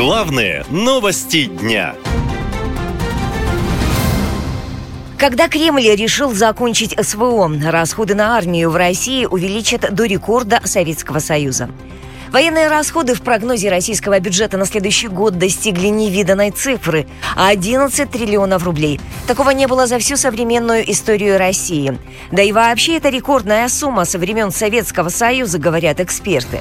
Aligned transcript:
Главные 0.00 0.64
новости 0.70 1.44
дня. 1.44 1.94
Когда 5.18 5.46
Кремль 5.46 5.94
решил 5.94 6.32
закончить 6.32 6.96
СВО, 6.98 7.50
расходы 7.70 8.14
на 8.14 8.34
армию 8.34 8.70
в 8.70 8.76
России 8.76 9.26
увеличат 9.26 9.94
до 9.94 10.06
рекорда 10.06 10.62
Советского 10.64 11.18
Союза. 11.18 11.68
Военные 12.32 12.68
расходы 12.68 13.12
в 13.12 13.20
прогнозе 13.20 13.68
российского 13.68 14.18
бюджета 14.20 14.56
на 14.56 14.64
следующий 14.64 15.08
год 15.08 15.36
достигли 15.36 15.88
невиданной 15.88 16.50
цифры– 16.50 17.06
11 17.36 18.10
триллионов 18.10 18.64
рублей. 18.64 18.98
Такого 19.26 19.50
не 19.50 19.66
было 19.66 19.86
за 19.86 19.98
всю 19.98 20.16
современную 20.16 20.90
историю 20.90 21.36
России. 21.36 21.98
Да 22.32 22.40
и 22.40 22.52
вообще 22.52 22.96
это 22.96 23.10
рекордная 23.10 23.68
сумма 23.68 24.06
со 24.06 24.18
времен 24.18 24.50
Советского 24.50 25.10
Союза, 25.10 25.58
говорят 25.58 26.00
эксперты. 26.00 26.60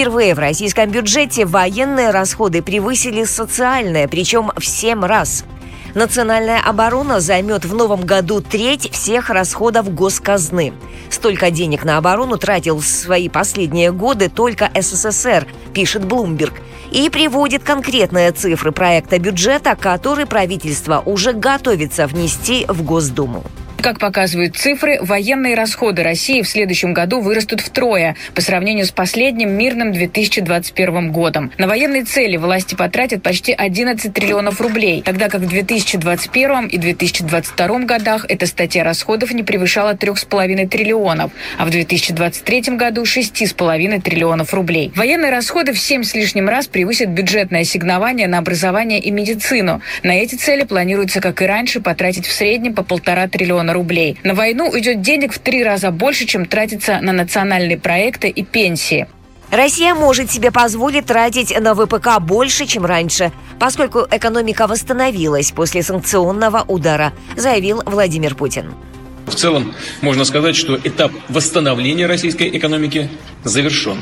Впервые 0.00 0.34
в 0.34 0.38
российском 0.38 0.90
бюджете 0.90 1.44
военные 1.44 2.08
расходы 2.08 2.62
превысили 2.62 3.24
социальные, 3.24 4.08
причем 4.08 4.50
в 4.56 4.64
7 4.64 5.04
раз– 5.04 5.44
Национальная 5.94 6.60
оборона 6.60 7.20
займет 7.20 7.64
в 7.64 7.74
новом 7.74 8.02
году 8.02 8.40
треть 8.40 8.90
всех 8.92 9.28
расходов 9.28 9.92
госказны. 9.92 10.72
Столько 11.08 11.50
денег 11.50 11.84
на 11.84 11.98
оборону 11.98 12.38
тратил 12.38 12.78
в 12.78 12.86
свои 12.86 13.28
последние 13.28 13.90
годы 13.90 14.28
только 14.28 14.70
СССР, 14.74 15.46
пишет 15.74 16.04
Блумберг, 16.04 16.54
и 16.92 17.08
приводит 17.10 17.64
конкретные 17.64 18.30
цифры 18.30 18.70
проекта 18.70 19.18
бюджета, 19.18 19.74
который 19.74 20.26
правительство 20.26 21.02
уже 21.04 21.32
готовится 21.32 22.06
внести 22.06 22.66
в 22.68 22.82
Госдуму. 22.84 23.42
Как 23.82 23.98
показывают 23.98 24.56
цифры, 24.56 24.98
военные 25.00 25.54
расходы 25.54 26.02
России 26.02 26.42
в 26.42 26.48
следующем 26.48 26.92
году 26.92 27.20
вырастут 27.20 27.62
втрое 27.62 28.14
по 28.34 28.42
сравнению 28.42 28.84
с 28.84 28.90
последним 28.90 29.52
мирным 29.52 29.92
2021 29.92 31.10
годом. 31.12 31.50
На 31.56 31.66
военные 31.66 32.04
цели 32.04 32.36
власти 32.36 32.74
потратят 32.74 33.22
почти 33.22 33.54
11 33.54 34.12
триллионов 34.12 34.60
рублей, 34.60 35.00
тогда 35.02 35.30
как 35.30 35.40
в 35.40 35.48
2021 35.48 36.66
и 36.66 36.76
2022 36.76 37.78
годах 37.80 38.26
эта 38.28 38.44
статья 38.46 38.84
расходов 38.84 39.32
не 39.32 39.42
превышала 39.42 39.94
3,5 39.94 40.68
триллионов, 40.68 41.30
а 41.56 41.64
в 41.64 41.70
2023 41.70 42.76
году 42.76 43.04
6,5 43.04 44.02
триллионов 44.02 44.52
рублей. 44.52 44.92
Военные 44.94 45.30
расходы 45.30 45.72
в 45.72 45.78
7 45.78 46.04
с 46.04 46.14
лишним 46.14 46.50
раз 46.50 46.66
превысят 46.66 47.08
бюджетное 47.08 47.62
ассигнование 47.62 48.28
на 48.28 48.38
образование 48.38 49.00
и 49.00 49.10
медицину. 49.10 49.80
На 50.02 50.12
эти 50.12 50.34
цели 50.34 50.64
планируется, 50.64 51.22
как 51.22 51.40
и 51.40 51.46
раньше, 51.46 51.80
потратить 51.80 52.26
в 52.26 52.32
среднем 52.32 52.74
по 52.74 52.82
полтора 52.82 53.26
триллиона 53.26 53.69
миллиона 53.70 53.72
рублей. 53.72 54.18
На 54.24 54.34
войну 54.34 54.68
уйдет 54.68 55.02
денег 55.02 55.32
в 55.32 55.38
три 55.38 55.64
раза 55.64 55.90
больше, 55.90 56.26
чем 56.26 56.46
тратится 56.46 57.00
на 57.00 57.12
национальные 57.12 57.78
проекты 57.78 58.28
и 58.28 58.42
пенсии. 58.42 59.06
Россия 59.50 59.94
может 59.94 60.30
себе 60.30 60.52
позволить 60.52 61.06
тратить 61.06 61.58
на 61.58 61.74
ВПК 61.74 62.20
больше, 62.20 62.66
чем 62.66 62.86
раньше, 62.86 63.32
поскольку 63.58 64.06
экономика 64.10 64.68
восстановилась 64.68 65.50
после 65.50 65.82
санкционного 65.82 66.64
удара, 66.68 67.12
заявил 67.36 67.82
Владимир 67.84 68.36
Путин. 68.36 68.72
В 69.26 69.34
целом, 69.34 69.74
можно 70.02 70.24
сказать, 70.24 70.56
что 70.56 70.76
этап 70.76 71.12
восстановления 71.28 72.06
российской 72.06 72.48
экономики 72.56 73.08
завершен. 73.44 73.98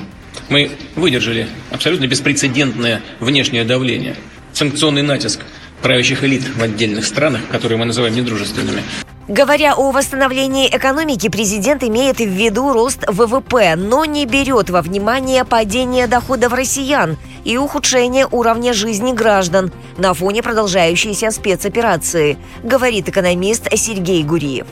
Мы 0.50 0.70
выдержали 0.96 1.48
абсолютно 1.70 2.06
беспрецедентное 2.06 3.00
внешнее 3.20 3.64
давление, 3.64 4.16
санкционный 4.52 5.02
натиск 5.02 5.40
правящих 5.82 6.24
элит 6.24 6.42
в 6.56 6.62
отдельных 6.62 7.04
странах, 7.04 7.42
которые 7.50 7.78
мы 7.78 7.84
называем 7.84 8.14
недружественными, 8.14 8.82
Говоря 9.28 9.74
о 9.74 9.90
восстановлении 9.90 10.74
экономики, 10.74 11.28
президент 11.28 11.84
имеет 11.84 12.16
в 12.16 12.26
виду 12.26 12.72
рост 12.72 13.04
ВВП, 13.06 13.76
но 13.76 14.06
не 14.06 14.24
берет 14.24 14.70
во 14.70 14.80
внимание 14.80 15.44
падение 15.44 16.06
доходов 16.06 16.54
россиян 16.54 17.18
и 17.44 17.58
ухудшение 17.58 18.26
уровня 18.30 18.72
жизни 18.72 19.12
граждан 19.12 19.70
на 19.98 20.14
фоне 20.14 20.42
продолжающейся 20.42 21.30
спецоперации, 21.30 22.38
говорит 22.62 23.10
экономист 23.10 23.68
Сергей 23.76 24.24
Гуриев. 24.24 24.66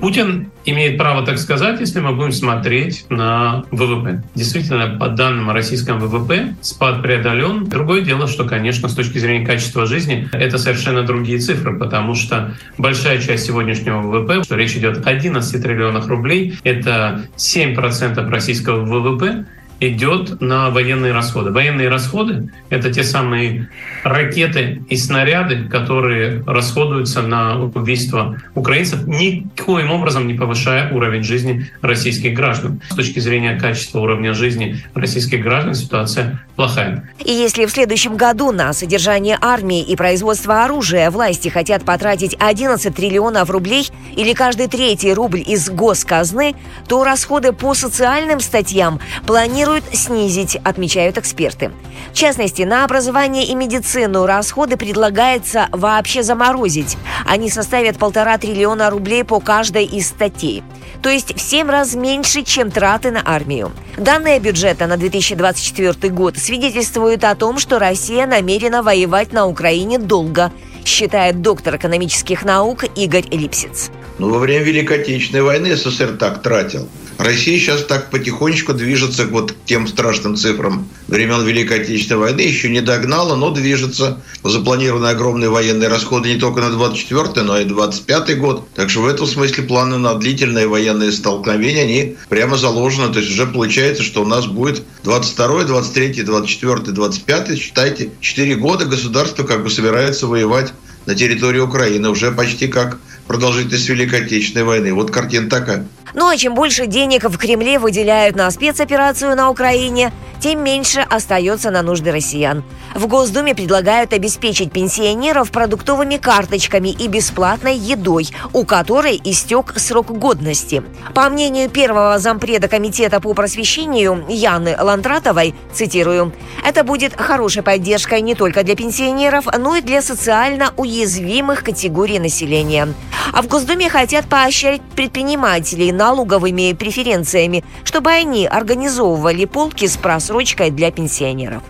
Путин 0.00 0.50
имеет 0.64 0.96
право 0.96 1.24
так 1.24 1.38
сказать, 1.38 1.80
если 1.80 2.00
мы 2.00 2.12
будем 2.12 2.32
смотреть 2.32 3.06
на 3.08 3.64
ВВП. 3.70 4.22
Действительно, 4.34 4.96
по 4.98 5.08
данным 5.08 5.50
российском 5.50 5.98
ВВП, 5.98 6.54
спад 6.60 7.02
преодолен. 7.02 7.64
Другое 7.64 8.02
дело, 8.02 8.28
что, 8.28 8.44
конечно, 8.44 8.88
с 8.88 8.94
точки 8.94 9.18
зрения 9.18 9.44
качества 9.44 9.86
жизни, 9.86 10.28
это 10.32 10.58
совершенно 10.58 11.02
другие 11.02 11.38
цифры, 11.38 11.76
потому 11.78 12.14
что 12.14 12.54
большая 12.76 13.20
часть 13.20 13.46
сегодняшнего 13.46 14.00
ВВП, 14.00 14.44
что 14.44 14.56
речь 14.56 14.76
идет 14.76 15.06
о 15.06 15.10
11 15.10 15.62
триллионах 15.62 16.06
рублей, 16.06 16.58
это 16.62 17.24
7% 17.36 18.28
российского 18.28 18.84
ВВП, 18.84 19.46
идет 19.80 20.40
на 20.40 20.70
военные 20.70 21.12
расходы. 21.12 21.50
Военные 21.50 21.88
расходы— 21.88 22.50
это 22.70 22.92
те 22.92 23.04
самые 23.04 23.68
ракеты 24.02 24.82
и 24.88 24.96
снаряды, 24.96 25.68
которые 25.68 26.42
расходуются 26.46 27.22
на 27.22 27.60
убийство 27.60 28.38
украинцев, 28.54 29.06
никоим 29.06 29.90
образом 29.90 30.26
не 30.26 30.34
повышая 30.34 30.92
уровень 30.92 31.22
жизни 31.22 31.70
российских 31.80 32.34
граждан. 32.34 32.80
С 32.90 32.94
точки 32.94 33.20
зрения 33.20 33.58
качества 33.58 34.00
уровня 34.00 34.34
жизни 34.34 34.82
российских 34.94 35.42
граждан 35.42 35.74
ситуация 35.74 36.44
плохая. 36.56 37.08
И 37.24 37.32
если 37.32 37.66
в 37.66 37.70
следующем 37.70 38.16
году 38.16 38.50
на 38.50 38.72
содержание 38.72 39.38
армии 39.40 39.82
и 39.82 39.94
производство 39.96 40.64
оружия 40.64 41.10
власти 41.10 41.48
хотят 41.48 41.84
потратить 41.84 42.36
11 42.38 42.94
триллионов 42.94 43.50
рублей 43.50 43.88
или 44.16 44.32
каждый 44.32 44.66
третий 44.66 45.12
рубль 45.12 45.42
из 45.46 45.70
госказны, 45.70 46.56
то 46.88 47.04
расходы 47.04 47.52
по 47.52 47.74
социальным 47.74 48.40
статьям 48.40 49.00
планируют 49.26 49.67
планируют 49.68 49.84
снизить, 49.94 50.56
отмечают 50.64 51.18
эксперты. 51.18 51.70
В 52.10 52.14
частности, 52.14 52.62
на 52.62 52.84
образование 52.84 53.44
и 53.44 53.54
медицину 53.54 54.24
расходы 54.24 54.78
предлагается 54.78 55.68
вообще 55.72 56.22
заморозить. 56.22 56.96
Они 57.26 57.50
составят 57.50 57.98
полтора 57.98 58.38
триллиона 58.38 58.88
рублей 58.88 59.24
по 59.24 59.40
каждой 59.40 59.84
из 59.84 60.08
статей. 60.08 60.62
То 61.02 61.10
есть 61.10 61.36
в 61.36 61.40
семь 61.40 61.68
раз 61.68 61.94
меньше, 61.94 62.42
чем 62.44 62.70
траты 62.70 63.10
на 63.10 63.22
армию. 63.24 63.70
Данные 63.98 64.40
бюджета 64.40 64.86
на 64.86 64.96
2024 64.96 66.12
год 66.14 66.38
свидетельствуют 66.38 67.24
о 67.24 67.34
том, 67.34 67.58
что 67.58 67.78
Россия 67.78 68.26
намерена 68.26 68.82
воевать 68.82 69.32
на 69.32 69.46
Украине 69.46 69.98
долго, 69.98 70.50
считает 70.86 71.42
доктор 71.42 71.76
экономических 71.76 72.42
наук 72.42 72.84
Игорь 72.96 73.26
Липсиц. 73.30 73.90
Ну, 74.18 74.30
во 74.30 74.40
время 74.40 74.64
Великой 74.64 75.00
Отечественной 75.00 75.44
войны 75.44 75.76
СССР 75.76 76.16
так 76.18 76.42
тратил. 76.42 76.88
Россия 77.18 77.58
сейчас 77.58 77.84
так 77.84 78.10
потихонечку 78.10 78.74
движется 78.74 79.26
к 79.26 79.30
вот 79.30 79.54
тем 79.64 79.86
страшным 79.86 80.36
цифрам 80.36 80.88
времен 81.06 81.44
Великой 81.44 81.82
Отечественной 81.82 82.20
войны. 82.20 82.40
Еще 82.40 82.68
не 82.68 82.80
догнала, 82.80 83.36
но 83.36 83.50
движется. 83.50 84.20
Запланированы 84.42 85.06
огромные 85.06 85.50
военные 85.50 85.88
расходы 85.88 86.32
не 86.32 86.40
только 86.40 86.60
на 86.60 86.70
24 86.70 87.44
но 87.44 87.60
и 87.60 87.64
25 87.64 88.38
год. 88.38 88.68
Так 88.74 88.90
что 88.90 89.02
в 89.02 89.06
этом 89.06 89.26
смысле 89.26 89.64
планы 89.64 89.98
на 89.98 90.14
длительные 90.14 90.66
военные 90.66 91.12
столкновения, 91.12 91.82
они 91.82 92.16
прямо 92.28 92.56
заложены. 92.56 93.12
То 93.12 93.20
есть 93.20 93.30
уже 93.30 93.46
получается, 93.46 94.02
что 94.02 94.22
у 94.22 94.26
нас 94.26 94.46
будет 94.46 94.82
22 95.04 95.64
23 95.64 96.22
24 96.24 96.76
25 96.92 97.58
считайте, 97.58 98.10
4 98.20 98.54
года 98.56 98.84
государство 98.84 99.44
как 99.44 99.62
бы 99.62 99.70
собирается 99.70 100.26
воевать 100.26 100.72
на 101.06 101.14
территории 101.14 101.60
Украины 101.60 102.10
уже 102.10 102.30
почти 102.32 102.68
как 102.68 102.98
продолжительность 103.28 103.88
Великой 103.88 104.24
Отечественной 104.24 104.64
войны. 104.64 104.92
Вот 104.92 105.12
картина 105.12 105.48
такая. 105.48 105.86
Ну 106.14 106.28
а 106.28 106.36
чем 106.36 106.54
больше 106.54 106.86
денег 106.86 107.24
в 107.24 107.36
Кремле 107.36 107.78
выделяют 107.78 108.36
на 108.36 108.50
спецоперацию 108.50 109.36
на 109.36 109.50
Украине, 109.50 110.12
тем 110.40 110.62
меньше 110.62 111.00
остается 111.00 111.70
на 111.70 111.82
нужды 111.82 112.12
россиян. 112.12 112.62
В 112.94 113.06
Госдуме 113.06 113.54
предлагают 113.54 114.12
обеспечить 114.12 114.72
пенсионеров 114.72 115.50
продуктовыми 115.50 116.16
карточками 116.16 116.88
и 116.88 117.08
бесплатной 117.08 117.76
едой, 117.76 118.28
у 118.52 118.64
которой 118.64 119.20
истек 119.24 119.74
срок 119.76 120.10
годности. 120.16 120.82
По 121.14 121.28
мнению 121.28 121.68
первого 121.68 122.18
зампреда 122.18 122.68
Комитета 122.68 123.20
по 123.20 123.34
просвещению 123.34 124.24
Яны 124.28 124.76
Лантратовой, 124.80 125.54
цитирую, 125.72 126.32
«это 126.64 126.84
будет 126.84 127.20
хорошей 127.20 127.62
поддержкой 127.62 128.20
не 128.20 128.34
только 128.34 128.62
для 128.62 128.76
пенсионеров, 128.76 129.46
но 129.58 129.76
и 129.76 129.80
для 129.80 130.00
социально 130.02 130.72
уязвимых 130.76 131.64
категорий 131.64 132.18
населения». 132.18 132.94
А 133.32 133.42
в 133.42 133.48
Госдуме 133.48 133.90
хотят 133.90 134.26
поощрять 134.26 134.80
предпринимателей 134.96 135.92
налоговыми 135.98 136.72
преференциями, 136.72 137.64
чтобы 137.84 138.10
они 138.10 138.46
организовывали 138.46 139.44
полки 139.44 139.86
с 139.86 139.96
просрочкой 139.96 140.70
для 140.70 140.90
пенсионеров. 140.90 141.62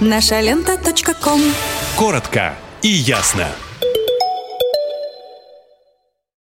Наша 0.00 0.40
лента. 0.40 0.78
Коротко 1.96 2.54
и 2.82 2.88
ясно. 2.88 3.46